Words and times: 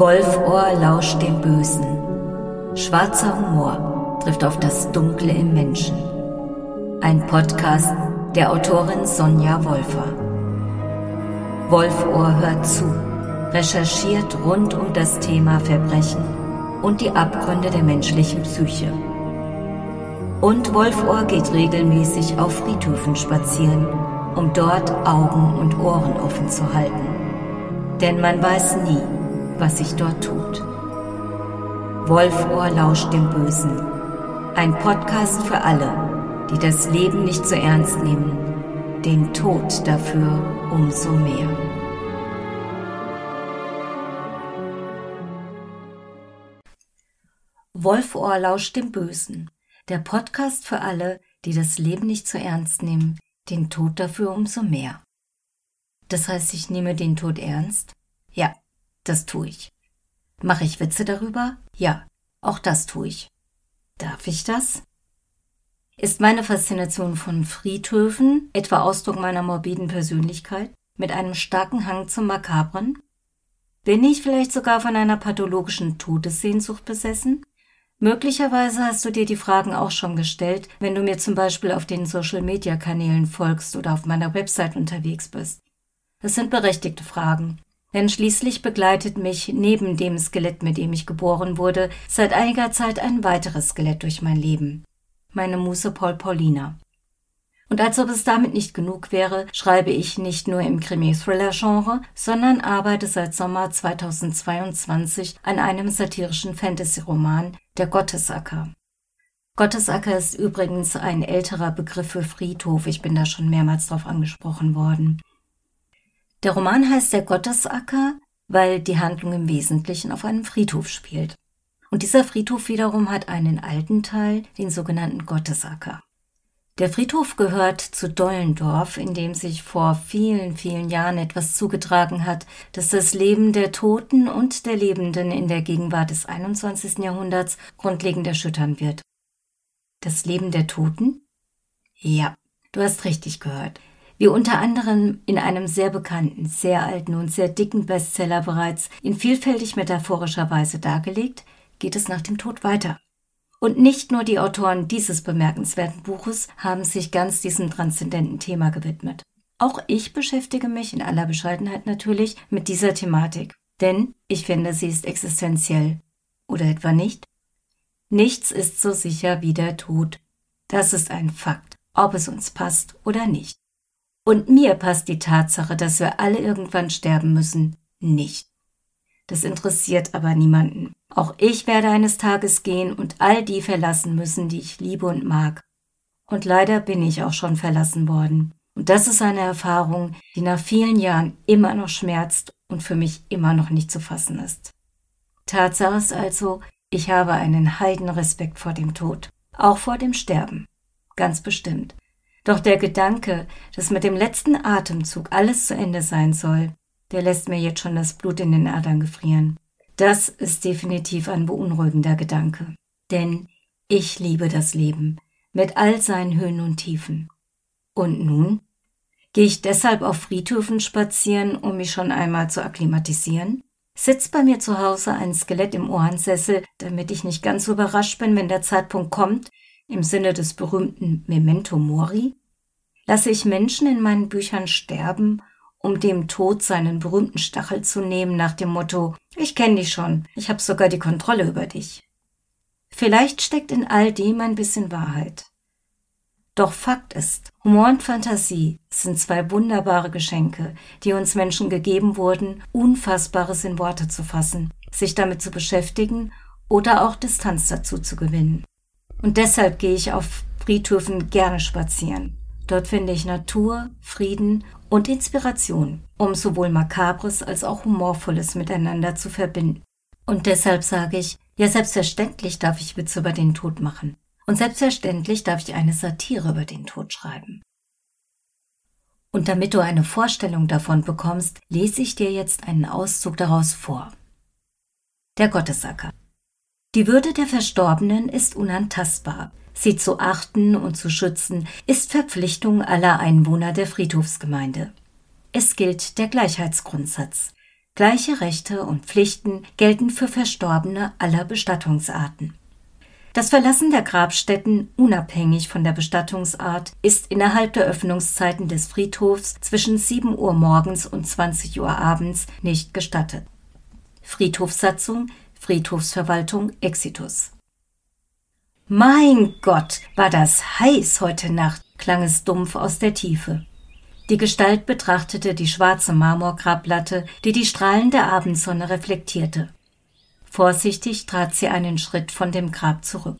Wolfohr 0.00 0.64
lauscht 0.80 1.20
dem 1.20 1.42
Bösen. 1.42 1.84
Schwarzer 2.74 3.36
Humor 3.36 4.18
trifft 4.24 4.42
auf 4.44 4.58
das 4.58 4.90
Dunkle 4.92 5.30
im 5.30 5.52
Menschen. 5.52 5.94
Ein 7.02 7.26
Podcast 7.26 7.92
der 8.34 8.50
Autorin 8.50 9.04
Sonja 9.04 9.62
Wolfer. 9.62 10.06
Wolfohr 11.68 12.34
hört 12.40 12.66
zu, 12.66 12.84
recherchiert 13.52 14.38
rund 14.42 14.72
um 14.72 14.90
das 14.94 15.18
Thema 15.18 15.60
Verbrechen 15.60 16.24
und 16.80 17.02
die 17.02 17.10
Abgründe 17.10 17.68
der 17.68 17.82
menschlichen 17.82 18.42
Psyche. 18.44 18.90
Und 20.40 20.72
Wolfohr 20.72 21.24
geht 21.24 21.52
regelmäßig 21.52 22.38
auf 22.38 22.54
Friedhöfen 22.54 23.16
spazieren, 23.16 23.86
um 24.34 24.50
dort 24.54 24.90
Augen 25.06 25.58
und 25.58 25.78
Ohren 25.78 26.14
offen 26.24 26.48
zu 26.48 26.72
halten. 26.72 27.98
Denn 28.00 28.18
man 28.22 28.42
weiß 28.42 28.78
nie, 28.78 29.19
was 29.60 29.78
sich 29.78 29.94
dort 29.94 30.24
tut. 30.24 30.60
Wolfohr 32.08 32.70
lauscht 32.70 33.12
dem 33.12 33.30
Bösen. 33.30 33.78
Ein 34.56 34.76
Podcast 34.78 35.42
für 35.46 35.60
alle, 35.60 36.46
die 36.50 36.58
das 36.58 36.90
Leben 36.90 37.24
nicht 37.24 37.46
so 37.46 37.54
ernst 37.54 37.98
nehmen, 37.98 39.02
den 39.04 39.32
Tod 39.32 39.86
dafür 39.86 40.42
umso 40.72 41.12
mehr. 41.12 41.48
Wolfohr 47.74 48.38
lauscht 48.38 48.76
dem 48.76 48.90
Bösen. 48.90 49.50
Der 49.88 49.98
Podcast 49.98 50.66
für 50.66 50.80
alle, 50.80 51.20
die 51.44 51.52
das 51.52 51.78
Leben 51.78 52.06
nicht 52.06 52.26
so 52.26 52.38
ernst 52.38 52.82
nehmen, 52.82 53.18
den 53.48 53.70
Tod 53.70 54.00
dafür 54.00 54.32
umso 54.32 54.62
mehr. 54.62 55.02
Das 56.08 56.28
heißt, 56.28 56.54
ich 56.54 56.70
nehme 56.70 56.94
den 56.94 57.16
Tod 57.16 57.38
ernst? 57.38 57.92
Ja, 58.32 58.52
das 59.10 59.26
tue 59.26 59.48
ich. 59.48 59.72
Mache 60.40 60.62
ich 60.62 60.78
Witze 60.78 61.04
darüber? 61.04 61.56
Ja, 61.76 62.06
auch 62.40 62.60
das 62.60 62.86
tue 62.86 63.08
ich. 63.08 63.28
Darf 63.98 64.28
ich 64.28 64.44
das? 64.44 64.84
Ist 65.96 66.20
meine 66.20 66.44
Faszination 66.44 67.16
von 67.16 67.44
Friedhöfen 67.44 68.50
etwa 68.52 68.82
Ausdruck 68.82 69.18
meiner 69.18 69.42
morbiden 69.42 69.88
Persönlichkeit 69.88 70.70
mit 70.96 71.10
einem 71.10 71.34
starken 71.34 71.86
Hang 71.86 72.06
zum 72.06 72.26
Makabren? 72.26 72.98
Bin 73.82 74.04
ich 74.04 74.22
vielleicht 74.22 74.52
sogar 74.52 74.80
von 74.80 74.94
einer 74.94 75.16
pathologischen 75.16 75.98
Todessehnsucht 75.98 76.84
besessen? 76.84 77.44
Möglicherweise 77.98 78.84
hast 78.86 79.04
du 79.04 79.10
dir 79.10 79.26
die 79.26 79.36
Fragen 79.36 79.74
auch 79.74 79.90
schon 79.90 80.14
gestellt, 80.14 80.68
wenn 80.78 80.94
du 80.94 81.02
mir 81.02 81.18
zum 81.18 81.34
Beispiel 81.34 81.72
auf 81.72 81.84
den 81.84 82.06
Social-Media-Kanälen 82.06 83.26
folgst 83.26 83.74
oder 83.74 83.92
auf 83.92 84.06
meiner 84.06 84.34
Website 84.34 84.76
unterwegs 84.76 85.28
bist. 85.28 85.60
Das 86.22 86.36
sind 86.36 86.50
berechtigte 86.50 87.02
Fragen, 87.02 87.60
denn 87.94 88.08
schließlich 88.08 88.62
begleitet 88.62 89.18
mich 89.18 89.48
neben 89.48 89.96
dem 89.96 90.18
Skelett, 90.18 90.62
mit 90.62 90.76
dem 90.76 90.92
ich 90.92 91.06
geboren 91.06 91.58
wurde, 91.58 91.90
seit 92.08 92.32
einiger 92.32 92.72
Zeit 92.72 92.98
ein 92.98 93.24
weiteres 93.24 93.70
Skelett 93.70 94.02
durch 94.02 94.22
mein 94.22 94.36
Leben. 94.36 94.84
Meine 95.32 95.56
Muse 95.56 95.90
Paul 95.92 96.14
Paulina. 96.14 96.76
Und 97.68 97.80
als 97.80 98.00
ob 98.00 98.08
es 98.08 98.24
damit 98.24 98.52
nicht 98.52 98.74
genug 98.74 99.12
wäre, 99.12 99.46
schreibe 99.52 99.90
ich 99.90 100.18
nicht 100.18 100.48
nur 100.48 100.60
im 100.60 100.80
Krimi-Thriller-Genre, 100.80 102.02
sondern 102.14 102.60
arbeite 102.60 103.06
seit 103.06 103.32
Sommer 103.32 103.70
2022 103.70 105.36
an 105.44 105.60
einem 105.60 105.88
satirischen 105.88 106.56
Fantasy-Roman, 106.56 107.56
Der 107.76 107.86
Gottesacker. 107.86 108.70
Gottesacker 109.54 110.16
ist 110.16 110.34
übrigens 110.34 110.96
ein 110.96 111.22
älterer 111.22 111.70
Begriff 111.70 112.08
für 112.08 112.22
Friedhof, 112.22 112.88
ich 112.88 113.02
bin 113.02 113.14
da 113.14 113.24
schon 113.24 113.48
mehrmals 113.48 113.86
drauf 113.86 114.04
angesprochen 114.04 114.74
worden. 114.74 115.20
Der 116.42 116.52
Roman 116.52 116.88
heißt 116.88 117.12
Der 117.12 117.22
Gottesacker, 117.22 118.14
weil 118.48 118.80
die 118.80 118.98
Handlung 118.98 119.32
im 119.32 119.48
Wesentlichen 119.48 120.10
auf 120.10 120.24
einem 120.24 120.44
Friedhof 120.44 120.88
spielt. 120.88 121.34
Und 121.90 122.02
dieser 122.02 122.24
Friedhof 122.24 122.68
wiederum 122.68 123.10
hat 123.10 123.28
einen 123.28 123.58
alten 123.58 124.02
Teil, 124.02 124.44
den 124.56 124.70
sogenannten 124.70 125.26
Gottesacker. 125.26 126.02
Der 126.78 126.88
Friedhof 126.88 127.36
gehört 127.36 127.82
zu 127.82 128.08
Dollendorf, 128.08 128.96
in 128.96 129.12
dem 129.12 129.34
sich 129.34 129.62
vor 129.62 129.94
vielen, 129.94 130.56
vielen 130.56 130.88
Jahren 130.88 131.18
etwas 131.18 131.56
zugetragen 131.56 132.24
hat, 132.24 132.46
das 132.72 132.88
das 132.88 133.12
Leben 133.12 133.52
der 133.52 133.70
Toten 133.70 134.28
und 134.28 134.64
der 134.64 134.76
Lebenden 134.76 135.30
in 135.30 135.46
der 135.46 135.60
Gegenwart 135.60 136.08
des 136.08 136.24
21. 136.24 136.98
Jahrhunderts 137.04 137.58
grundlegend 137.76 138.26
erschüttern 138.26 138.80
wird. 138.80 139.02
Das 140.00 140.24
Leben 140.24 140.52
der 140.52 140.66
Toten? 140.66 141.20
Ja, 141.96 142.34
du 142.72 142.80
hast 142.80 143.04
richtig 143.04 143.40
gehört. 143.40 143.78
Wie 144.20 144.28
unter 144.28 144.58
anderem 144.58 145.22
in 145.24 145.38
einem 145.38 145.66
sehr 145.66 145.88
bekannten, 145.88 146.44
sehr 146.44 146.84
alten 146.84 147.14
und 147.14 147.32
sehr 147.32 147.48
dicken 147.48 147.86
Bestseller 147.86 148.42
bereits 148.42 148.90
in 149.00 149.14
vielfältig 149.16 149.76
metaphorischer 149.76 150.50
Weise 150.50 150.78
dargelegt, 150.78 151.46
geht 151.78 151.96
es 151.96 152.06
nach 152.06 152.20
dem 152.20 152.36
Tod 152.36 152.62
weiter. 152.62 153.00
Und 153.60 153.78
nicht 153.78 154.12
nur 154.12 154.22
die 154.22 154.38
Autoren 154.38 154.88
dieses 154.88 155.22
bemerkenswerten 155.22 156.02
Buches 156.02 156.48
haben 156.58 156.84
sich 156.84 157.12
ganz 157.12 157.40
diesem 157.40 157.70
transzendenten 157.70 158.38
Thema 158.38 158.68
gewidmet. 158.68 159.22
Auch 159.56 159.80
ich 159.86 160.12
beschäftige 160.12 160.68
mich 160.68 160.92
in 160.92 161.00
aller 161.00 161.24
Bescheidenheit 161.24 161.86
natürlich 161.86 162.36
mit 162.50 162.68
dieser 162.68 162.92
Thematik, 162.92 163.54
denn 163.80 164.14
ich 164.28 164.44
finde, 164.44 164.74
sie 164.74 164.88
ist 164.88 165.06
existenziell. 165.06 165.98
Oder 166.46 166.66
etwa 166.66 166.92
nicht? 166.92 167.24
Nichts 168.10 168.50
ist 168.50 168.82
so 168.82 168.92
sicher 168.92 169.40
wie 169.40 169.54
der 169.54 169.78
Tod. 169.78 170.20
Das 170.68 170.92
ist 170.92 171.10
ein 171.10 171.30
Fakt, 171.30 171.76
ob 171.94 172.12
es 172.12 172.28
uns 172.28 172.50
passt 172.50 172.96
oder 173.02 173.26
nicht. 173.26 173.59
Und 174.30 174.48
mir 174.48 174.76
passt 174.76 175.08
die 175.08 175.18
Tatsache, 175.18 175.74
dass 175.74 175.98
wir 175.98 176.20
alle 176.20 176.38
irgendwann 176.38 176.88
sterben 176.88 177.32
müssen, 177.32 177.74
nicht. 177.98 178.46
Das 179.26 179.42
interessiert 179.42 180.14
aber 180.14 180.36
niemanden. 180.36 180.92
Auch 181.12 181.34
ich 181.38 181.66
werde 181.66 181.88
eines 181.88 182.16
Tages 182.16 182.62
gehen 182.62 182.92
und 182.92 183.16
all 183.18 183.44
die 183.44 183.60
verlassen 183.60 184.14
müssen, 184.14 184.48
die 184.48 184.60
ich 184.60 184.78
liebe 184.78 185.06
und 185.06 185.24
mag. 185.24 185.64
Und 186.26 186.44
leider 186.44 186.78
bin 186.78 187.02
ich 187.02 187.24
auch 187.24 187.32
schon 187.32 187.56
verlassen 187.56 188.06
worden. 188.06 188.54
Und 188.76 188.88
das 188.88 189.08
ist 189.08 189.20
eine 189.20 189.40
Erfahrung, 189.40 190.14
die 190.36 190.42
nach 190.42 190.60
vielen 190.60 191.00
Jahren 191.00 191.36
immer 191.46 191.74
noch 191.74 191.88
schmerzt 191.88 192.52
und 192.68 192.84
für 192.84 192.94
mich 192.94 193.24
immer 193.30 193.52
noch 193.52 193.70
nicht 193.70 193.90
zu 193.90 193.98
fassen 193.98 194.38
ist. 194.38 194.70
Tatsache 195.46 195.96
ist 195.96 196.12
also, 196.12 196.60
ich 196.88 197.10
habe 197.10 197.32
einen 197.32 197.80
Heidenrespekt 197.80 198.60
vor 198.60 198.74
dem 198.74 198.94
Tod, 198.94 199.28
auch 199.58 199.78
vor 199.78 199.98
dem 199.98 200.12
Sterben. 200.12 200.66
Ganz 201.16 201.40
bestimmt. 201.40 201.96
Doch 202.44 202.60
der 202.60 202.78
Gedanke, 202.78 203.46
dass 203.76 203.90
mit 203.90 204.04
dem 204.04 204.16
letzten 204.16 204.56
Atemzug 204.56 205.28
alles 205.30 205.66
zu 205.66 205.74
Ende 205.74 206.02
sein 206.02 206.32
soll, 206.32 206.72
der 207.10 207.22
lässt 207.22 207.48
mir 207.48 207.58
jetzt 207.58 207.80
schon 207.80 207.96
das 207.96 208.14
Blut 208.14 208.40
in 208.40 208.52
den 208.52 208.66
Adern 208.66 209.00
gefrieren. 209.00 209.58
Das 209.96 210.28
ist 210.28 210.64
definitiv 210.64 211.28
ein 211.28 211.46
beunruhigender 211.46 212.14
Gedanke. 212.14 212.74
Denn 213.10 213.48
ich 213.88 214.18
liebe 214.18 214.48
das 214.48 214.74
Leben 214.74 215.18
mit 215.52 215.76
all 215.76 216.00
seinen 216.00 216.38
Höhen 216.38 216.60
und 216.60 216.76
Tiefen. 216.76 217.28
Und 217.94 218.24
nun? 218.24 218.60
Gehe 219.32 219.44
ich 219.44 219.62
deshalb 219.62 220.02
auf 220.02 220.16
Friedhöfen 220.16 220.80
spazieren, 220.80 221.56
um 221.56 221.76
mich 221.76 221.90
schon 221.90 222.12
einmal 222.12 222.50
zu 222.50 222.64
akklimatisieren? 222.64 223.62
Sitzt 223.96 224.32
bei 224.32 224.42
mir 224.42 224.58
zu 224.58 224.78
Hause 224.78 225.12
ein 225.12 225.34
Skelett 225.34 225.74
im 225.74 225.90
Ohrensessel, 225.90 226.64
damit 226.78 227.10
ich 227.10 227.24
nicht 227.24 227.42
ganz 227.42 227.64
so 227.64 227.72
überrascht 227.72 228.18
bin, 228.18 228.34
wenn 228.36 228.48
der 228.48 228.62
Zeitpunkt 228.62 229.10
kommt, 229.10 229.50
im 229.90 230.02
Sinne 230.02 230.32
des 230.32 230.54
berühmten 230.54 231.24
Memento 231.26 231.76
Mori? 231.76 232.36
Lasse 233.06 233.30
ich 233.30 233.44
Menschen 233.44 233.86
in 233.88 234.00
meinen 234.00 234.28
Büchern 234.28 234.66
sterben, 234.66 235.42
um 235.78 235.98
dem 235.98 236.28
Tod 236.28 236.62
seinen 236.62 236.98
berühmten 236.98 237.38
Stachel 237.38 237.82
zu 237.82 238.00
nehmen 238.00 238.36
nach 238.36 238.52
dem 238.52 238.68
Motto 238.68 239.16
Ich 239.36 239.54
kenne 239.54 239.76
dich 239.76 239.92
schon, 239.92 240.26
ich 240.34 240.48
habe 240.48 240.60
sogar 240.60 240.88
die 240.88 240.98
Kontrolle 240.98 241.48
über 241.48 241.66
dich. 241.66 242.02
Vielleicht 242.90 243.42
steckt 243.42 243.72
in 243.72 243.86
all 243.86 244.12
dem 244.12 244.40
ein 244.40 244.54
bisschen 244.54 244.92
Wahrheit. 244.92 245.46
Doch 246.54 246.72
Fakt 246.72 247.14
ist, 247.14 247.52
Humor 247.64 247.88
und 247.88 248.02
Fantasie 248.02 248.78
sind 248.90 249.18
zwei 249.18 249.50
wunderbare 249.50 250.10
Geschenke, 250.10 250.74
die 251.04 251.14
uns 251.14 251.34
Menschen 251.34 251.70
gegeben 251.70 252.16
wurden, 252.16 252.62
Unfassbares 252.72 253.64
in 253.64 253.78
Worte 253.78 254.08
zu 254.08 254.22
fassen, 254.22 254.70
sich 254.92 255.14
damit 255.14 255.40
zu 255.40 255.50
beschäftigen 255.50 256.32
oder 256.68 257.08
auch 257.08 257.16
Distanz 257.16 257.68
dazu 257.68 257.98
zu 257.98 258.16
gewinnen. 258.16 258.64
Und 259.22 259.36
deshalb 259.36 259.78
gehe 259.78 259.94
ich 259.94 260.12
auf 260.12 260.44
Friedhöfen 260.64 261.30
gerne 261.30 261.60
spazieren. 261.60 262.36
Dort 262.66 262.88
finde 262.88 263.12
ich 263.12 263.24
Natur, 263.24 263.90
Frieden 264.00 264.64
und 264.88 265.08
Inspiration, 265.08 266.02
um 266.16 266.34
sowohl 266.34 266.68
Makabres 266.68 267.42
als 267.42 267.64
auch 267.64 267.84
Humorvolles 267.84 268.54
miteinander 268.54 269.14
zu 269.14 269.28
verbinden. 269.28 269.82
Und 270.26 270.46
deshalb 270.46 270.84
sage 270.84 271.18
ich, 271.18 271.36
ja 271.56 271.68
selbstverständlich 271.68 272.58
darf 272.58 272.80
ich 272.80 272.96
Witze 272.96 273.20
über 273.20 273.32
den 273.32 273.54
Tod 273.54 273.80
machen. 273.80 274.16
Und 274.46 274.56
selbstverständlich 274.56 275.44
darf 275.44 275.60
ich 275.60 275.74
eine 275.74 275.92
Satire 275.92 276.50
über 276.50 276.64
den 276.64 276.86
Tod 276.86 277.12
schreiben. 277.12 277.62
Und 279.32 279.48
damit 279.48 279.74
du 279.74 279.80
eine 279.80 280.02
Vorstellung 280.02 280.66
davon 280.66 281.02
bekommst, 281.02 281.60
lese 281.68 282.02
ich 282.02 282.14
dir 282.14 282.32
jetzt 282.32 282.66
einen 282.66 282.84
Auszug 282.84 283.36
daraus 283.36 283.72
vor. 283.72 284.12
Der 285.38 285.48
Gottesacker. 285.48 286.10
Die 286.96 287.06
Würde 287.06 287.32
der 287.32 287.46
Verstorbenen 287.46 288.28
ist 288.28 288.56
unantastbar. 288.56 289.52
Sie 289.74 289.94
zu 289.94 290.18
achten 290.18 290.74
und 290.74 290.96
zu 290.96 291.08
schützen 291.08 291.68
ist 291.86 292.10
Verpflichtung 292.10 292.82
aller 292.82 293.20
Einwohner 293.20 293.72
der 293.72 293.86
Friedhofsgemeinde. 293.86 294.92
Es 295.52 295.76
gilt 295.76 296.18
der 296.18 296.26
Gleichheitsgrundsatz. 296.26 297.54
Gleiche 297.94 298.40
Rechte 298.40 298.82
und 298.82 299.06
Pflichten 299.06 299.62
gelten 299.76 300.10
für 300.10 300.26
Verstorbene 300.26 301.12
aller 301.18 301.44
Bestattungsarten. 301.44 302.54
Das 303.34 303.50
Verlassen 303.50 303.92
der 303.92 304.02
Grabstätten, 304.02 304.88
unabhängig 304.96 305.68
von 305.68 305.84
der 305.84 305.92
Bestattungsart, 305.92 306.92
ist 307.02 307.28
innerhalb 307.28 307.74
der 307.74 307.84
Öffnungszeiten 307.84 308.66
des 308.66 308.88
Friedhofs 308.88 309.54
zwischen 309.60 309.96
7 309.96 310.36
Uhr 310.36 310.54
morgens 310.54 311.06
und 311.06 311.24
20 311.24 311.80
Uhr 311.80 311.96
abends 311.96 312.46
nicht 312.62 312.92
gestattet. 312.92 313.44
Friedhofssatzung, 314.22 315.28
Friedhofsverwaltung 315.60 316.72
Exitus. 316.80 317.52
Mein 318.88 319.54
Gott, 319.60 320.00
war 320.16 320.30
das 320.30 320.80
heiß 320.80 321.20
heute 321.20 321.52
Nacht, 321.52 321.82
klang 321.98 322.22
es 322.22 322.44
dumpf 322.44 322.74
aus 322.74 322.98
der 322.98 323.14
Tiefe. 323.14 323.66
Die 324.30 324.38
Gestalt 324.38 324.86
betrachtete 324.86 325.54
die 325.54 325.68
schwarze 325.68 326.14
Marmorgrabplatte, 326.14 327.26
die 327.44 327.52
die 327.52 327.66
Strahlen 327.66 328.10
der 328.10 328.32
Abendsonne 328.32 328.88
reflektierte. 328.88 329.68
Vorsichtig 330.50 331.26
trat 331.26 331.54
sie 331.54 331.68
einen 331.68 331.98
Schritt 331.98 332.32
von 332.32 332.50
dem 332.50 332.72
Grab 332.72 333.04
zurück. 333.04 333.36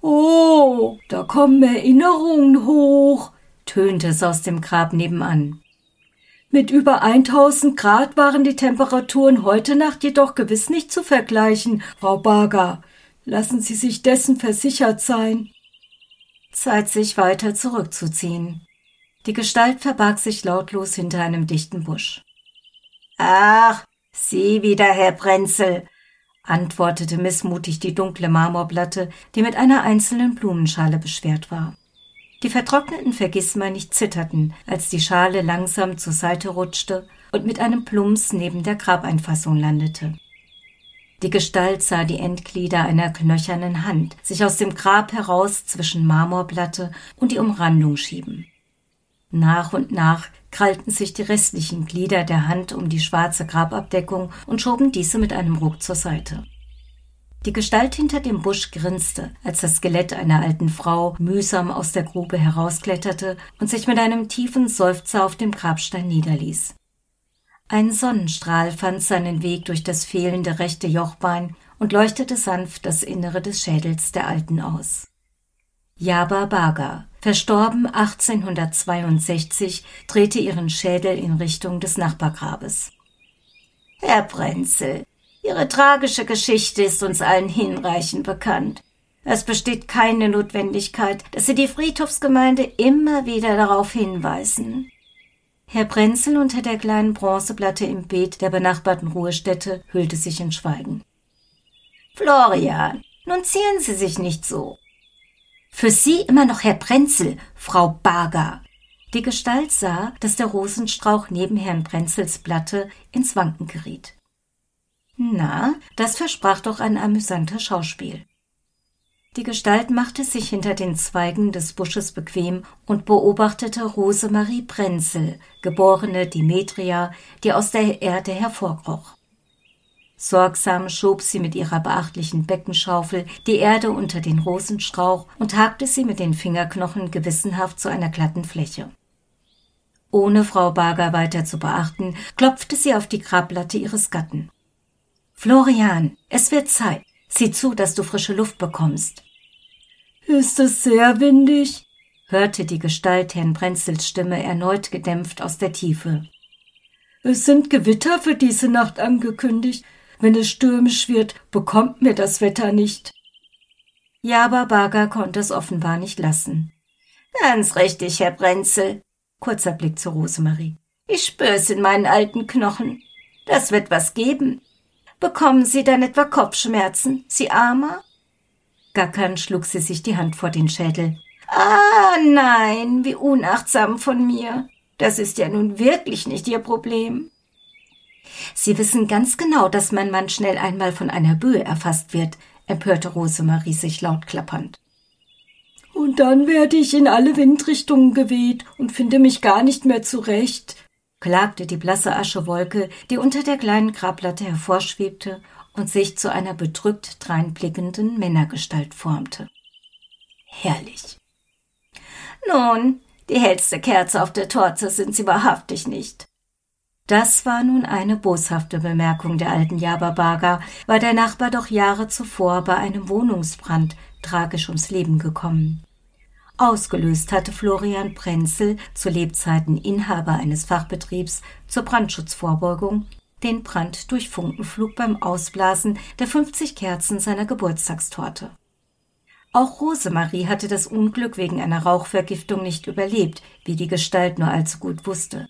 Oh, 0.00 0.98
da 1.08 1.22
kommen 1.22 1.62
Erinnerungen 1.62 2.66
hoch, 2.66 3.32
tönte 3.66 4.08
es 4.08 4.22
aus 4.22 4.42
dem 4.42 4.62
Grab 4.62 4.94
nebenan. 4.94 5.60
Mit 6.50 6.70
über 6.70 7.02
1000 7.02 7.76
Grad 7.76 8.16
waren 8.16 8.44
die 8.44 8.56
Temperaturen 8.56 9.42
heute 9.42 9.74
Nacht 9.74 10.04
jedoch 10.04 10.34
gewiss 10.34 10.70
nicht 10.70 10.92
zu 10.92 11.02
vergleichen, 11.02 11.82
Frau 11.98 12.18
Barger. 12.18 12.82
Lassen 13.24 13.60
Sie 13.60 13.74
sich 13.74 14.02
dessen 14.02 14.36
versichert 14.36 15.00
sein. 15.00 15.50
Zeit, 16.52 16.88
sich 16.88 17.18
weiter 17.18 17.54
zurückzuziehen. 17.54 18.66
Die 19.26 19.32
Gestalt 19.32 19.80
verbarg 19.80 20.20
sich 20.20 20.44
lautlos 20.44 20.94
hinter 20.94 21.20
einem 21.20 21.48
dichten 21.48 21.82
Busch. 21.82 22.22
Ach, 23.18 23.84
Sie 24.12 24.62
wieder, 24.62 24.86
Herr 24.86 25.12
Brenzel, 25.12 25.86
antwortete 26.44 27.18
missmutig 27.18 27.80
die 27.80 27.94
dunkle 27.94 28.28
Marmorplatte, 28.28 29.10
die 29.34 29.42
mit 29.42 29.56
einer 29.56 29.82
einzelnen 29.82 30.36
Blumenschale 30.36 30.98
beschwert 30.98 31.50
war. 31.50 31.76
Die 32.42 32.50
vertrockneten 32.50 33.12
Vergissmeinnicht 33.12 33.94
zitterten, 33.94 34.52
als 34.66 34.90
die 34.90 35.00
Schale 35.00 35.42
langsam 35.42 35.96
zur 35.96 36.12
Seite 36.12 36.50
rutschte 36.50 37.08
und 37.32 37.46
mit 37.46 37.60
einem 37.60 37.84
Plumps 37.84 38.32
neben 38.32 38.62
der 38.62 38.76
Grabeinfassung 38.76 39.56
landete. 39.56 40.14
Die 41.22 41.30
Gestalt 41.30 41.82
sah 41.82 42.04
die 42.04 42.18
Endglieder 42.18 42.84
einer 42.84 43.10
knöchernen 43.10 43.86
Hand 43.86 44.16
sich 44.22 44.44
aus 44.44 44.58
dem 44.58 44.74
Grab 44.74 45.12
heraus 45.12 45.64
zwischen 45.64 46.06
Marmorplatte 46.06 46.92
und 47.16 47.32
die 47.32 47.38
Umrandung 47.38 47.96
schieben. 47.96 48.46
Nach 49.30 49.72
und 49.72 49.90
nach 49.90 50.28
krallten 50.50 50.92
sich 50.92 51.14
die 51.14 51.22
restlichen 51.22 51.86
Glieder 51.86 52.24
der 52.24 52.48
Hand 52.48 52.72
um 52.72 52.88
die 52.88 53.00
schwarze 53.00 53.46
Grababdeckung 53.46 54.30
und 54.46 54.60
schoben 54.60 54.92
diese 54.92 55.18
mit 55.18 55.32
einem 55.32 55.56
Ruck 55.56 55.82
zur 55.82 55.94
Seite. 55.94 56.44
Die 57.46 57.52
Gestalt 57.52 57.94
hinter 57.94 58.18
dem 58.18 58.42
Busch 58.42 58.72
grinste, 58.72 59.30
als 59.44 59.60
das 59.60 59.76
Skelett 59.76 60.12
einer 60.12 60.42
alten 60.42 60.68
Frau 60.68 61.14
mühsam 61.20 61.70
aus 61.70 61.92
der 61.92 62.02
Grube 62.02 62.36
herauskletterte 62.36 63.36
und 63.60 63.70
sich 63.70 63.86
mit 63.86 64.00
einem 64.00 64.28
tiefen 64.28 64.66
Seufzer 64.66 65.24
auf 65.24 65.36
dem 65.36 65.52
Grabstein 65.52 66.08
niederließ. 66.08 66.74
Ein 67.68 67.92
Sonnenstrahl 67.92 68.72
fand 68.72 69.00
seinen 69.00 69.44
Weg 69.44 69.64
durch 69.66 69.84
das 69.84 70.04
fehlende 70.04 70.58
rechte 70.58 70.88
Jochbein 70.88 71.54
und 71.78 71.92
leuchtete 71.92 72.36
sanft 72.36 72.84
das 72.84 73.04
Innere 73.04 73.40
des 73.40 73.62
Schädels 73.62 74.10
der 74.10 74.26
Alten 74.26 74.60
aus. 74.60 75.06
Jaba 75.94 76.46
Baga, 76.46 77.06
verstorben 77.20 77.86
1862, 77.86 79.84
drehte 80.08 80.40
ihren 80.40 80.68
Schädel 80.68 81.16
in 81.16 81.34
Richtung 81.34 81.78
des 81.78 81.96
Nachbargrabes. 81.96 82.90
Herr 84.00 84.22
Prenzel, 84.22 85.04
Ihre 85.46 85.68
tragische 85.68 86.24
Geschichte 86.24 86.82
ist 86.82 87.04
uns 87.04 87.22
allen 87.22 87.48
hinreichend 87.48 88.24
bekannt. 88.24 88.82
Es 89.22 89.44
besteht 89.44 89.86
keine 89.86 90.28
Notwendigkeit, 90.28 91.22
dass 91.30 91.46
Sie 91.46 91.54
die 91.54 91.68
Friedhofsgemeinde 91.68 92.64
immer 92.64 93.26
wieder 93.26 93.56
darauf 93.56 93.92
hinweisen. 93.92 94.90
Herr 95.68 95.84
Prenzel 95.84 96.36
unter 96.36 96.62
der 96.62 96.78
kleinen 96.78 97.14
Bronzeplatte 97.14 97.84
im 97.84 98.08
Beet 98.08 98.40
der 98.40 98.50
benachbarten 98.50 99.08
Ruhestätte 99.08 99.84
hüllte 99.92 100.16
sich 100.16 100.40
in 100.40 100.50
Schweigen. 100.50 101.02
Florian, 102.14 103.02
nun 103.24 103.44
ziehen 103.44 103.80
Sie 103.80 103.94
sich 103.94 104.18
nicht 104.18 104.44
so. 104.44 104.78
Für 105.70 105.90
Sie 105.90 106.22
immer 106.22 106.44
noch 106.44 106.64
Herr 106.64 106.74
Prenzel, 106.74 107.36
Frau 107.54 108.00
Barger. 108.02 108.62
Die 109.14 109.22
Gestalt 109.22 109.70
sah, 109.70 110.12
dass 110.20 110.36
der 110.36 110.46
Rosenstrauch 110.46 111.30
neben 111.30 111.56
Herrn 111.56 111.84
Prenzels 111.84 112.38
Platte 112.38 112.88
ins 113.12 113.36
Wanken 113.36 113.66
geriet. 113.66 114.14
Na, 115.16 115.74
das 115.96 116.16
versprach 116.16 116.60
doch 116.60 116.80
ein 116.80 116.98
amüsanter 116.98 117.58
Schauspiel. 117.58 118.26
Die 119.36 119.42
Gestalt 119.42 119.90
machte 119.90 120.24
sich 120.24 120.48
hinter 120.48 120.74
den 120.74 120.96
Zweigen 120.96 121.52
des 121.52 121.74
Busches 121.74 122.12
bequem 122.12 122.64
und 122.86 123.04
beobachtete 123.04 123.84
Rosemarie 123.84 124.62
Prenzel, 124.62 125.38
geborene 125.62 126.26
Demetria, 126.26 127.12
die 127.44 127.52
aus 127.52 127.70
der 127.70 128.00
Erde 128.00 128.32
hervorkroch. 128.32 129.16
Sorgsam 130.16 130.88
schob 130.88 131.20
sie 131.20 131.38
mit 131.38 131.54
ihrer 131.54 131.80
beachtlichen 131.80 132.46
Beckenschaufel 132.46 133.26
die 133.46 133.56
Erde 133.56 133.90
unter 133.90 134.22
den 134.22 134.38
Rosenstrauch 134.38 135.26
und 135.38 135.56
hakte 135.56 135.86
sie 135.86 136.04
mit 136.04 136.18
den 136.18 136.32
Fingerknochen 136.32 137.10
gewissenhaft 137.10 137.78
zu 137.78 137.90
einer 137.90 138.08
glatten 138.08 138.44
Fläche. 138.44 138.90
Ohne 140.10 140.44
Frau 140.44 140.72
Barger 140.72 141.12
weiter 141.12 141.44
zu 141.44 141.58
beachten, 141.58 142.16
klopfte 142.36 142.76
sie 142.76 142.94
auf 142.94 143.06
die 143.06 143.18
Grablatte 143.18 143.76
ihres 143.76 144.10
Gatten. 144.10 144.50
Florian, 145.36 146.16
es 146.28 146.50
wird 146.50 146.68
Zeit. 146.68 147.02
Sieh 147.28 147.50
zu, 147.50 147.74
dass 147.74 147.94
du 147.94 148.02
frische 148.02 148.32
Luft 148.32 148.58
bekommst. 148.58 149.22
Ist 150.26 150.58
es 150.58 150.82
sehr 150.82 151.20
windig? 151.20 151.86
hörte 152.28 152.64
die 152.64 152.78
Gestalt 152.78 153.34
Herrn 153.34 153.52
Brenzels 153.52 154.08
Stimme 154.08 154.42
erneut 154.42 154.90
gedämpft 154.90 155.42
aus 155.42 155.58
der 155.58 155.72
Tiefe. 155.72 156.26
Es 157.22 157.44
sind 157.44 157.70
Gewitter 157.70 158.18
für 158.18 158.34
diese 158.34 158.68
Nacht 158.68 158.98
angekündigt. 158.98 159.84
Wenn 160.18 160.34
es 160.34 160.48
stürmisch 160.48 161.08
wird, 161.08 161.34
bekommt 161.50 162.00
mir 162.00 162.14
das 162.14 162.40
Wetter 162.40 162.72
nicht. 162.72 163.12
Ja, 164.22 164.44
aber 164.44 164.66
Baga 164.66 165.06
konnte 165.06 165.38
es 165.38 165.52
offenbar 165.52 165.98
nicht 165.98 166.18
lassen. 166.18 166.72
Ganz 167.40 167.76
richtig, 167.76 168.20
Herr 168.20 168.30
Brenzel. 168.30 169.02
Kurzer 169.38 169.72
Blick 169.72 169.98
zu 169.98 170.10
Rosemarie. 170.10 170.78
Ich 171.06 171.26
spür's 171.26 171.70
in 171.70 171.82
meinen 171.82 172.06
alten 172.06 172.46
Knochen. 172.46 173.02
Das 173.46 173.70
wird 173.70 173.90
was 173.90 174.14
geben. 174.14 174.62
Bekommen 175.18 175.64
Sie 175.64 175.82
dann 175.82 176.02
etwa 176.02 176.24
Kopfschmerzen, 176.24 177.24
Sie 177.28 177.50
Armer? 177.50 178.04
Gackern 178.92 179.36
schlug 179.36 179.64
sie 179.64 179.80
sich 179.80 180.02
die 180.02 180.16
Hand 180.16 180.36
vor 180.36 180.50
den 180.50 180.68
Schädel. 180.68 181.18
Ah, 181.48 182.16
nein, 182.24 183.04
wie 183.04 183.14
unachtsam 183.14 183.98
von 183.98 184.26
mir. 184.26 184.68
Das 184.98 185.18
ist 185.18 185.38
ja 185.38 185.48
nun 185.48 185.78
wirklich 185.78 186.26
nicht 186.26 186.48
Ihr 186.48 186.58
Problem. 186.58 187.30
Sie 188.54 188.76
wissen 188.78 189.06
ganz 189.06 189.36
genau, 189.36 189.68
dass 189.68 189.92
mein 189.92 190.10
Mann 190.10 190.28
schnell 190.28 190.58
einmal 190.58 190.92
von 190.92 191.10
einer 191.10 191.34
Böe 191.34 191.64
erfasst 191.64 192.14
wird, 192.14 192.38
empörte 192.66 193.08
Rosemarie 193.08 193.74
sich 193.74 194.00
laut 194.00 194.26
klappernd. 194.26 194.78
Und 195.94 196.18
dann 196.18 196.46
werde 196.46 196.76
ich 196.76 196.92
in 196.92 197.08
alle 197.08 197.36
Windrichtungen 197.36 198.12
geweht 198.12 198.64
und 198.76 198.92
finde 198.92 199.18
mich 199.18 199.40
gar 199.40 199.62
nicht 199.62 199.84
mehr 199.84 200.02
zurecht, 200.02 200.76
klagte 201.20 201.66
die 201.66 201.76
blasse 201.76 202.14
Aschewolke, 202.14 202.88
die 203.10 203.18
unter 203.18 203.42
der 203.42 203.56
kleinen 203.56 203.92
Grabplatte 203.92 204.44
hervorschwebte 204.44 205.42
und 205.72 205.90
sich 205.90 206.18
zu 206.18 206.30
einer 206.32 206.54
bedrückt 206.54 207.26
dreinblickenden 207.26 208.18
Männergestalt 208.18 208.94
formte. 208.94 209.48
Herrlich. 210.46 211.18
Nun, 212.48 213.00
die 213.28 213.40
hellste 213.40 213.80
Kerze 213.80 214.22
auf 214.22 214.32
der 214.32 214.48
Torte 214.48 214.90
sind 214.90 215.14
sie 215.14 215.26
wahrhaftig 215.26 215.86
nicht. 215.86 216.26
Das 217.06 217.46
war 217.46 217.62
nun 217.62 217.84
eine 217.84 218.16
boshafte 218.16 218.80
Bemerkung 218.80 219.38
der 219.38 219.50
alten 219.50 219.78
Jaberbaga, 219.78 220.60
war 220.86 220.98
der 220.98 221.12
Nachbar 221.12 221.50
doch 221.50 221.68
Jahre 221.68 222.08
zuvor 222.08 222.62
bei 222.62 222.76
einem 222.76 223.08
Wohnungsbrand 223.08 223.96
tragisch 224.22 224.68
ums 224.68 224.90
Leben 224.90 225.18
gekommen. 225.18 225.85
Ausgelöst 226.58 227.32
hatte 227.32 227.52
Florian 227.52 228.14
Prenzel, 228.14 228.76
zu 228.94 229.10
Lebzeiten 229.10 229.76
Inhaber 229.76 230.32
eines 230.32 230.64
Fachbetriebs 230.64 231.42
zur 231.68 231.82
Brandschutzvorbeugung, 231.82 233.06
den 233.42 233.62
Brand 233.62 234.10
durch 234.10 234.30
Funkenflug 234.30 234.96
beim 234.96 235.22
Ausblasen 235.22 235.98
der 236.18 236.26
50 236.26 236.74
Kerzen 236.74 237.20
seiner 237.20 237.44
Geburtstagstorte. 237.44 238.50
Auch 239.52 239.80
Rosemarie 239.80 240.46
hatte 240.46 240.68
das 240.68 240.86
Unglück 240.86 241.36
wegen 241.36 241.60
einer 241.60 241.82
Rauchvergiftung 241.82 242.62
nicht 242.62 242.86
überlebt, 242.86 243.42
wie 243.64 243.76
die 243.76 243.88
Gestalt 243.88 244.38
nur 244.38 244.48
allzu 244.48 244.78
gut 244.78 245.06
wusste. 245.06 245.48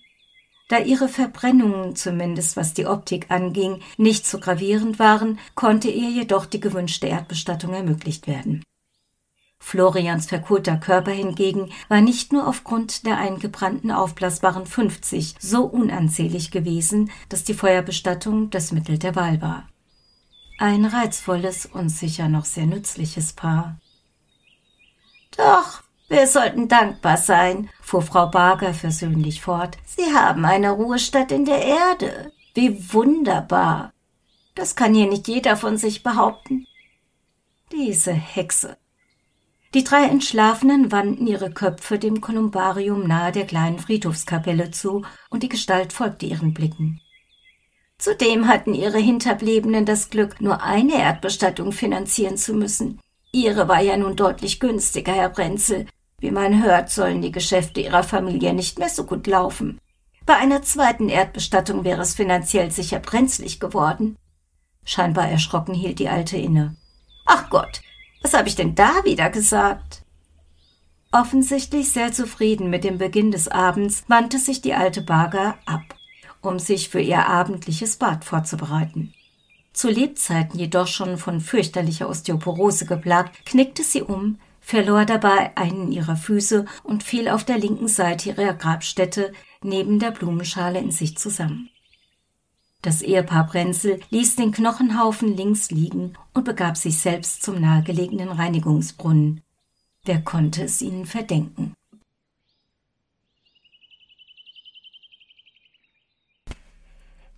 Da 0.69 0.79
ihre 0.79 1.09
Verbrennungen, 1.09 1.95
zumindest 1.95 2.57
was 2.57 2.75
die 2.75 2.87
Optik 2.87 3.31
anging, 3.31 3.81
nicht 3.97 4.27
so 4.27 4.41
gravierend 4.41 4.99
waren, 4.99 5.39
konnte 5.55 5.89
ihr 5.89 6.11
jedoch 6.11 6.47
die 6.47 6.61
gewünschte 6.61 7.07
Erdbestattung 7.07 7.73
ermöglicht 7.73 8.27
werden. 8.27 8.65
Florians 9.69 10.27
verkohlter 10.27 10.77
Körper 10.77 11.11
hingegen 11.11 11.73
war 11.89 12.01
nicht 12.01 12.33
nur 12.33 12.47
aufgrund 12.47 13.05
der 13.05 13.19
eingebrannten 13.19 13.91
aufblasbaren 13.91 14.65
50 14.65 15.35
so 15.41 15.65
unansehnlich 15.65 16.53
gewesen, 16.53 17.11
dass 17.29 17.43
die 17.43 17.53
Feuerbestattung 17.53 18.51
das 18.51 18.71
Mittel 18.71 18.97
der 18.97 19.17
Wahl 19.17 19.43
war. 19.43 19.69
Ein 20.61 20.85
reizvolles 20.85 21.67
und 21.67 21.89
sicher 21.89 22.29
noch 22.29 22.45
sehr 22.45 22.67
nützliches 22.67 23.33
Paar. 23.33 23.77
Doch, 25.37 25.83
wir 26.07 26.29
sollten 26.29 26.69
dankbar 26.69 27.17
sein, 27.17 27.69
fuhr 27.83 28.03
Frau 28.03 28.29
Barger 28.29 28.73
versöhnlich 28.73 29.41
fort. 29.41 29.79
Sie 29.85 30.15
haben 30.15 30.45
eine 30.45 30.71
Ruhestatt 30.71 31.33
in 31.33 31.45
der 31.45 31.61
Erde. 31.61 32.31
Wie 32.55 32.93
wunderbar. 32.93 33.93
Das 34.55 34.77
kann 34.77 34.95
hier 34.95 35.09
nicht 35.09 35.27
jeder 35.27 35.57
von 35.57 35.77
sich 35.77 36.05
behaupten. 36.05 36.69
Diese 37.73 38.13
Hexe. 38.13 38.77
Die 39.77 39.85
drei 39.85 40.05
Entschlafenen 40.07 40.91
wandten 40.91 41.27
ihre 41.27 41.51
Köpfe 41.51 41.99
dem 41.99 42.23
Kolumbarium 42.23 43.07
nahe 43.07 43.31
der 43.31 43.45
kleinen 43.45 43.79
Friedhofskapelle 43.79 44.71
zu, 44.71 45.05
und 45.29 45.43
die 45.43 45.51
Gestalt 45.51 45.93
folgte 45.93 46.25
ihren 46.25 46.55
Blicken. 46.55 47.03
Zudem 47.99 48.49
hatten 48.49 48.73
ihre 48.73 48.97
Hinterbliebenen 48.97 49.85
das 49.85 50.09
Glück, 50.09 50.41
nur 50.41 50.63
eine 50.63 50.99
Erdbestattung 50.99 51.73
finanzieren 51.73 52.39
zu 52.39 52.55
müssen. 52.55 53.01
Ihre 53.33 53.69
war 53.69 53.83
ja 53.83 53.99
nun 53.99 54.17
deutlich 54.17 54.61
günstiger, 54.61 55.13
Herr 55.13 55.29
Brenzel. 55.29 55.85
Wie 56.21 56.31
man 56.31 56.65
hört, 56.65 56.89
sollen 56.89 57.21
die 57.21 57.31
Geschäfte 57.31 57.83
ihrer 57.83 58.03
Familie 58.03 58.55
nicht 58.55 58.79
mehr 58.79 58.89
so 58.89 59.05
gut 59.05 59.27
laufen. 59.27 59.79
Bei 60.25 60.37
einer 60.37 60.63
zweiten 60.63 61.11
Erdbestattung 61.11 61.85
wäre 61.85 62.01
es 62.01 62.15
finanziell 62.15 62.71
sicher 62.71 63.01
brenzlig 63.01 63.61
geworden. 63.61 64.17
Scheinbar 64.85 65.29
erschrocken 65.29 65.75
hielt 65.75 65.99
die 65.99 66.09
Alte 66.09 66.39
inne. 66.39 66.77
Ach 67.27 67.51
Gott, 67.51 67.83
was 68.23 68.35
habe 68.35 68.49
ich 68.49 68.57
denn 68.57 68.75
da 68.75 69.05
wieder 69.05 69.31
gesagt? 69.31 70.03
Offensichtlich 71.13 71.93
sehr 71.93 72.13
zufrieden 72.13 72.69
mit 72.69 72.85
dem 72.85 72.99
Beginn 72.99 73.31
des 73.31 73.49
Abends 73.49 74.05
wandte 74.09 74.39
sich 74.39 74.61
die 74.61 74.75
alte 74.75 75.03
Barger 75.03 75.57
ab, 75.65 75.95
um 76.43 76.59
sich 76.59 76.89
für 76.89 77.01
ihr 77.01 77.27
abendliches 77.27 77.97
Bad 77.97 78.25
vorzubereiten. 78.25 79.15
Zu 79.73 79.89
Lebzeiten 79.89 80.59
jedoch 80.59 80.87
schon 80.87 81.19
von 81.19 81.41
fürchterlicher 81.41 82.09
Osteoporose 82.09 82.87
geplagt, 82.87 83.45
knickte 83.45 83.83
sie 83.83 84.03
um, 84.03 84.39
verlor 84.61 85.05
dabei 85.05 85.57
einen 85.57 85.93
ihrer 85.93 86.17
Füße 86.17 86.65
und 86.83 87.03
fiel 87.03 87.29
auf 87.29 87.45
der 87.45 87.59
linken 87.59 87.89
Seite 87.89 88.31
ihrer 88.31 88.55
Grabstätte 88.55 89.33
neben 89.63 89.99
der 89.99 90.11
Blumenschale 90.11 90.79
in 90.81 90.91
sich 90.91 91.17
zusammen. 91.19 91.71
Das 92.87 93.03
Ehepaar 93.03 93.49
Brenzel 93.49 93.99
ließ 94.11 94.37
den 94.37 94.53
Knochenhaufen 94.53 95.37
links 95.37 95.73
liegen 95.73 96.13
und 96.35 96.45
begab 96.45 96.77
sich 96.77 97.01
selbst 97.01 97.43
zum 97.43 97.61
nahegelegenen 97.61 98.29
Reinigungsbrunnen. 98.29 99.41
Wer 100.05 100.21
konnte 100.23 100.63
es 100.63 100.81
ihnen 100.81 101.05
verdenken? 101.05 101.75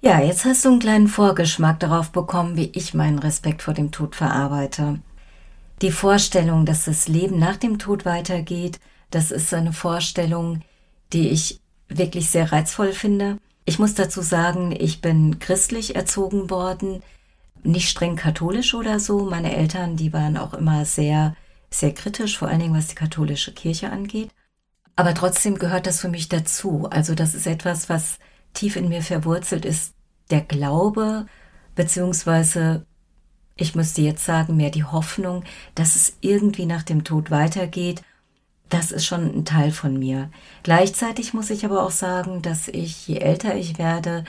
Ja, 0.02 0.20
jetzt 0.20 0.44
hast 0.44 0.66
du 0.66 0.68
einen 0.68 0.80
kleinen 0.80 1.08
Vorgeschmack 1.08 1.80
darauf 1.80 2.12
bekommen, 2.12 2.58
wie 2.58 2.70
ich 2.74 2.92
meinen 2.92 3.18
Respekt 3.18 3.62
vor 3.62 3.72
dem 3.72 3.90
Tod 3.90 4.16
verarbeite. 4.16 5.00
Die 5.80 5.92
Vorstellung, 5.92 6.66
dass 6.66 6.84
das 6.84 7.08
Leben 7.08 7.38
nach 7.38 7.56
dem 7.56 7.78
Tod 7.78 8.04
weitergeht, 8.04 8.80
das 9.10 9.30
ist 9.30 9.54
eine 9.54 9.72
Vorstellung, 9.72 10.60
die 11.14 11.30
ich 11.30 11.58
wirklich 11.88 12.28
sehr 12.28 12.52
reizvoll 12.52 12.92
finde. 12.92 13.38
Ich 13.68 13.78
muss 13.78 13.92
dazu 13.92 14.22
sagen, 14.22 14.72
ich 14.72 15.02
bin 15.02 15.40
christlich 15.40 15.94
erzogen 15.94 16.48
worden, 16.48 17.02
nicht 17.62 17.90
streng 17.90 18.16
katholisch 18.16 18.72
oder 18.72 18.98
so. 18.98 19.28
Meine 19.28 19.54
Eltern, 19.54 19.94
die 19.94 20.14
waren 20.14 20.38
auch 20.38 20.54
immer 20.54 20.86
sehr, 20.86 21.36
sehr 21.70 21.92
kritisch, 21.92 22.38
vor 22.38 22.48
allen 22.48 22.60
Dingen 22.60 22.74
was 22.74 22.86
die 22.86 22.94
katholische 22.94 23.52
Kirche 23.52 23.92
angeht. 23.92 24.30
Aber 24.96 25.12
trotzdem 25.12 25.58
gehört 25.58 25.86
das 25.86 26.00
für 26.00 26.08
mich 26.08 26.30
dazu. 26.30 26.88
Also 26.90 27.14
das 27.14 27.34
ist 27.34 27.46
etwas, 27.46 27.90
was 27.90 28.18
tief 28.54 28.74
in 28.74 28.88
mir 28.88 29.02
verwurzelt 29.02 29.66
ist. 29.66 29.92
Der 30.30 30.40
Glaube, 30.40 31.26
beziehungsweise 31.74 32.86
ich 33.54 33.74
müsste 33.74 34.00
jetzt 34.00 34.24
sagen, 34.24 34.56
mehr 34.56 34.70
die 34.70 34.84
Hoffnung, 34.84 35.44
dass 35.74 35.94
es 35.94 36.16
irgendwie 36.22 36.64
nach 36.64 36.84
dem 36.84 37.04
Tod 37.04 37.30
weitergeht 37.30 38.00
das 38.68 38.92
ist 38.92 39.06
schon 39.06 39.22
ein 39.22 39.44
Teil 39.44 39.70
von 39.70 39.98
mir. 39.98 40.30
Gleichzeitig 40.62 41.34
muss 41.34 41.50
ich 41.50 41.64
aber 41.64 41.82
auch 41.84 41.90
sagen, 41.90 42.42
dass 42.42 42.68
ich, 42.68 43.06
je 43.08 43.18
älter 43.18 43.54
ich 43.54 43.78
werde, 43.78 44.24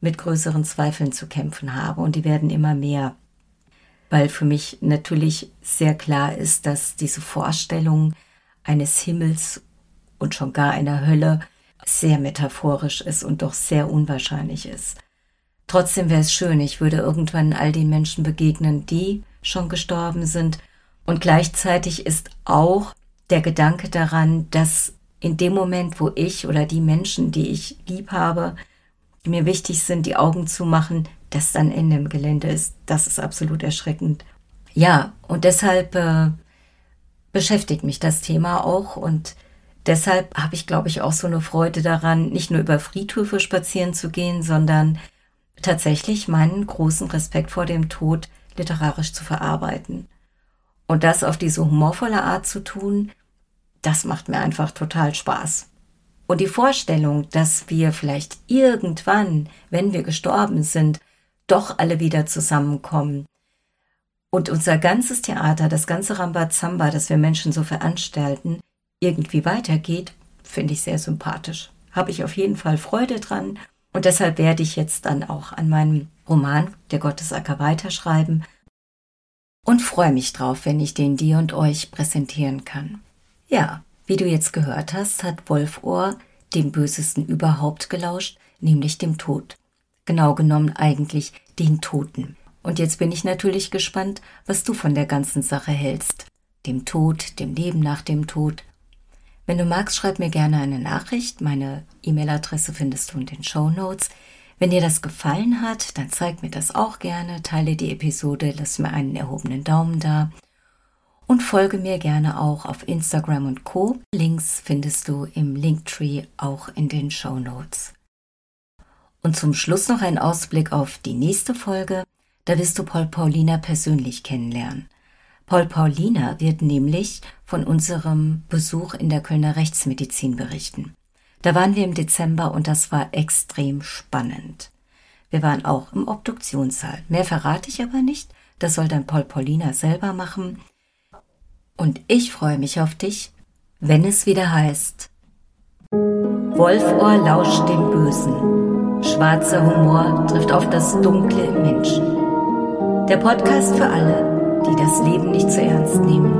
mit 0.00 0.18
größeren 0.18 0.64
Zweifeln 0.64 1.12
zu 1.12 1.26
kämpfen 1.26 1.74
habe 1.74 2.00
und 2.00 2.16
die 2.16 2.24
werden 2.24 2.50
immer 2.50 2.74
mehr. 2.74 3.16
Weil 4.10 4.28
für 4.28 4.44
mich 4.44 4.78
natürlich 4.80 5.50
sehr 5.62 5.94
klar 5.94 6.36
ist, 6.36 6.66
dass 6.66 6.96
diese 6.96 7.20
Vorstellung 7.20 8.14
eines 8.64 9.00
Himmels 9.00 9.62
und 10.18 10.34
schon 10.34 10.52
gar 10.52 10.72
einer 10.72 11.06
Hölle 11.06 11.40
sehr 11.84 12.18
metaphorisch 12.18 13.00
ist 13.00 13.24
und 13.24 13.42
doch 13.42 13.54
sehr 13.54 13.90
unwahrscheinlich 13.90 14.66
ist. 14.68 14.98
Trotzdem 15.66 16.10
wäre 16.10 16.20
es 16.20 16.32
schön, 16.32 16.60
ich 16.60 16.80
würde 16.80 16.98
irgendwann 16.98 17.52
all 17.52 17.72
den 17.72 17.88
Menschen 17.88 18.24
begegnen, 18.24 18.86
die 18.86 19.24
schon 19.40 19.68
gestorben 19.68 20.26
sind. 20.26 20.58
Und 21.06 21.20
gleichzeitig 21.20 22.06
ist 22.06 22.30
auch 22.44 22.94
der 23.30 23.40
Gedanke 23.40 23.88
daran, 23.88 24.48
dass 24.50 24.94
in 25.20 25.36
dem 25.36 25.54
Moment, 25.54 26.00
wo 26.00 26.10
ich 26.14 26.46
oder 26.46 26.66
die 26.66 26.80
Menschen, 26.80 27.30
die 27.30 27.48
ich 27.48 27.78
lieb 27.86 28.10
habe, 28.10 28.56
mir 29.24 29.46
wichtig 29.46 29.82
sind, 29.82 30.06
die 30.06 30.16
Augen 30.16 30.46
zu 30.46 30.64
machen, 30.64 31.08
dass 31.30 31.52
dann 31.52 31.70
Ende 31.70 31.96
im 31.96 32.08
Gelände 32.08 32.48
ist, 32.48 32.74
das 32.86 33.06
ist 33.06 33.20
absolut 33.20 33.62
erschreckend. 33.62 34.24
Ja, 34.74 35.12
und 35.22 35.44
deshalb 35.44 35.94
äh, 35.94 36.30
beschäftigt 37.32 37.84
mich 37.84 38.00
das 38.00 38.20
Thema 38.20 38.64
auch 38.64 38.96
und 38.96 39.36
deshalb 39.86 40.36
habe 40.36 40.54
ich, 40.54 40.66
glaube 40.66 40.88
ich, 40.88 41.00
auch 41.00 41.12
so 41.12 41.26
eine 41.26 41.40
Freude 41.40 41.82
daran, 41.82 42.30
nicht 42.30 42.50
nur 42.50 42.60
über 42.60 42.78
Friedhöfe 42.78 43.40
spazieren 43.40 43.94
zu 43.94 44.10
gehen, 44.10 44.42
sondern 44.42 44.98
tatsächlich 45.60 46.28
meinen 46.28 46.66
großen 46.66 47.08
Respekt 47.10 47.50
vor 47.50 47.66
dem 47.66 47.88
Tod 47.88 48.28
literarisch 48.56 49.12
zu 49.12 49.24
verarbeiten. 49.24 50.08
Und 50.92 51.04
das 51.04 51.24
auf 51.24 51.38
diese 51.38 51.64
humorvolle 51.64 52.22
Art 52.22 52.46
zu 52.46 52.62
tun, 52.62 53.12
das 53.80 54.04
macht 54.04 54.28
mir 54.28 54.40
einfach 54.40 54.72
total 54.72 55.14
Spaß. 55.14 55.70
Und 56.26 56.42
die 56.42 56.46
Vorstellung, 56.46 57.30
dass 57.30 57.64
wir 57.68 57.94
vielleicht 57.94 58.36
irgendwann, 58.46 59.48
wenn 59.70 59.94
wir 59.94 60.02
gestorben 60.02 60.62
sind, 60.62 61.00
doch 61.46 61.78
alle 61.78 61.98
wieder 61.98 62.26
zusammenkommen 62.26 63.24
und 64.28 64.50
unser 64.50 64.76
ganzes 64.76 65.22
Theater, 65.22 65.70
das 65.70 65.86
ganze 65.86 66.18
Rambazamba, 66.18 66.90
das 66.90 67.08
wir 67.08 67.16
Menschen 67.16 67.52
so 67.52 67.62
veranstalten, 67.62 68.60
irgendwie 69.00 69.46
weitergeht, 69.46 70.12
finde 70.42 70.74
ich 70.74 70.82
sehr 70.82 70.98
sympathisch. 70.98 71.70
Habe 71.92 72.10
ich 72.10 72.22
auf 72.22 72.36
jeden 72.36 72.56
Fall 72.56 72.76
Freude 72.76 73.18
dran 73.18 73.58
und 73.94 74.04
deshalb 74.04 74.36
werde 74.36 74.62
ich 74.62 74.76
jetzt 74.76 75.06
dann 75.06 75.24
auch 75.24 75.54
an 75.54 75.70
meinem 75.70 76.08
Roman 76.28 76.74
Der 76.90 76.98
Gottesacker 76.98 77.58
weiterschreiben 77.58 78.44
und 79.64 79.80
freue 79.80 80.12
mich 80.12 80.32
drauf, 80.32 80.66
wenn 80.66 80.80
ich 80.80 80.94
den 80.94 81.16
dir 81.16 81.38
und 81.38 81.52
euch 81.52 81.90
präsentieren 81.90 82.64
kann. 82.64 83.00
Ja, 83.48 83.84
wie 84.06 84.16
du 84.16 84.26
jetzt 84.26 84.52
gehört 84.52 84.92
hast, 84.92 85.22
hat 85.22 85.48
Wolfohr 85.48 86.16
dem 86.54 86.72
Bösesten 86.72 87.26
überhaupt 87.26 87.88
gelauscht, 87.88 88.38
nämlich 88.60 88.98
dem 88.98 89.18
Tod. 89.18 89.56
Genau 90.04 90.34
genommen 90.34 90.74
eigentlich 90.76 91.32
den 91.58 91.80
Toten. 91.80 92.36
Und 92.62 92.78
jetzt 92.78 92.98
bin 92.98 93.12
ich 93.12 93.24
natürlich 93.24 93.70
gespannt, 93.70 94.20
was 94.46 94.64
du 94.64 94.74
von 94.74 94.94
der 94.94 95.06
ganzen 95.06 95.42
Sache 95.42 95.72
hältst. 95.72 96.26
Dem 96.66 96.84
Tod, 96.84 97.38
dem 97.40 97.54
Leben 97.54 97.80
nach 97.80 98.02
dem 98.02 98.26
Tod. 98.26 98.64
Wenn 99.46 99.58
du 99.58 99.64
magst, 99.64 99.96
schreib 99.96 100.18
mir 100.18 100.30
gerne 100.30 100.60
eine 100.60 100.78
Nachricht. 100.78 101.40
Meine 101.40 101.84
E-Mail-Adresse 102.02 102.72
findest 102.72 103.12
du 103.12 103.18
in 103.18 103.26
den 103.26 103.42
Show 103.42 103.70
Notes. 103.70 104.10
Wenn 104.62 104.70
dir 104.70 104.80
das 104.80 105.02
gefallen 105.02 105.60
hat, 105.60 105.98
dann 105.98 106.08
zeig 106.08 106.40
mir 106.40 106.48
das 106.48 106.72
auch 106.72 107.00
gerne, 107.00 107.42
teile 107.42 107.74
die 107.74 107.90
Episode, 107.90 108.54
lass 108.56 108.78
mir 108.78 108.90
einen 108.92 109.16
erhobenen 109.16 109.64
Daumen 109.64 109.98
da 109.98 110.30
und 111.26 111.42
folge 111.42 111.78
mir 111.78 111.98
gerne 111.98 112.40
auch 112.40 112.64
auf 112.64 112.86
Instagram 112.86 113.48
und 113.48 113.64
Co. 113.64 113.98
Links 114.14 114.62
findest 114.64 115.08
du 115.08 115.24
im 115.34 115.56
Linktree 115.56 116.26
auch 116.36 116.68
in 116.76 116.88
den 116.88 117.10
Show 117.10 117.40
Notes. 117.40 117.94
Und 119.20 119.36
zum 119.36 119.52
Schluss 119.52 119.88
noch 119.88 120.00
ein 120.00 120.16
Ausblick 120.16 120.70
auf 120.70 120.98
die 120.98 121.14
nächste 121.14 121.56
Folge. 121.56 122.04
Da 122.44 122.56
wirst 122.56 122.78
du 122.78 122.84
Paul 122.84 123.06
Paulina 123.06 123.58
persönlich 123.58 124.22
kennenlernen. 124.22 124.88
Paul 125.44 125.66
Paulina 125.66 126.38
wird 126.38 126.62
nämlich 126.62 127.20
von 127.44 127.64
unserem 127.64 128.44
Besuch 128.48 128.94
in 128.94 129.08
der 129.08 129.22
Kölner 129.22 129.56
Rechtsmedizin 129.56 130.36
berichten. 130.36 130.94
Da 131.42 131.54
waren 131.56 131.74
wir 131.74 131.84
im 131.84 131.94
Dezember 131.94 132.52
und 132.52 132.68
das 132.68 132.92
war 132.92 133.08
extrem 133.12 133.82
spannend. 133.82 134.70
Wir 135.30 135.42
waren 135.42 135.64
auch 135.64 135.92
im 135.92 136.06
Obduktionssaal. 136.06 137.02
Mehr 137.08 137.24
verrate 137.24 137.68
ich 137.68 137.82
aber 137.82 138.00
nicht. 138.02 138.30
Das 138.58 138.74
soll 138.74 138.86
dann 138.86 139.06
Paul 139.06 139.24
Paulina 139.24 139.72
selber 139.72 140.12
machen. 140.12 140.60
Und 141.76 142.00
ich 142.06 142.32
freue 142.32 142.58
mich 142.58 142.80
auf 142.80 142.94
dich, 142.94 143.32
wenn 143.80 144.04
es 144.04 144.26
wieder 144.26 144.52
heißt. 144.52 145.10
Wolfohr 145.90 147.16
lauscht 147.16 147.68
dem 147.68 147.90
Bösen. 147.90 149.02
Schwarzer 149.02 149.66
Humor 149.66 150.26
trifft 150.28 150.52
auf 150.52 150.70
das 150.70 150.92
Dunkle 151.00 151.44
im 151.44 151.62
Menschen. 151.62 152.04
Der 153.08 153.16
Podcast 153.16 153.74
für 153.74 153.86
alle, 153.86 154.62
die 154.64 154.76
das 154.76 155.02
Leben 155.02 155.32
nicht 155.32 155.50
zu 155.50 155.60
ernst 155.60 156.00
nehmen, 156.02 156.32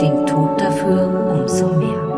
den 0.00 0.26
Tod 0.26 0.60
dafür 0.60 1.38
umso 1.38 1.68
mehr. 1.76 2.09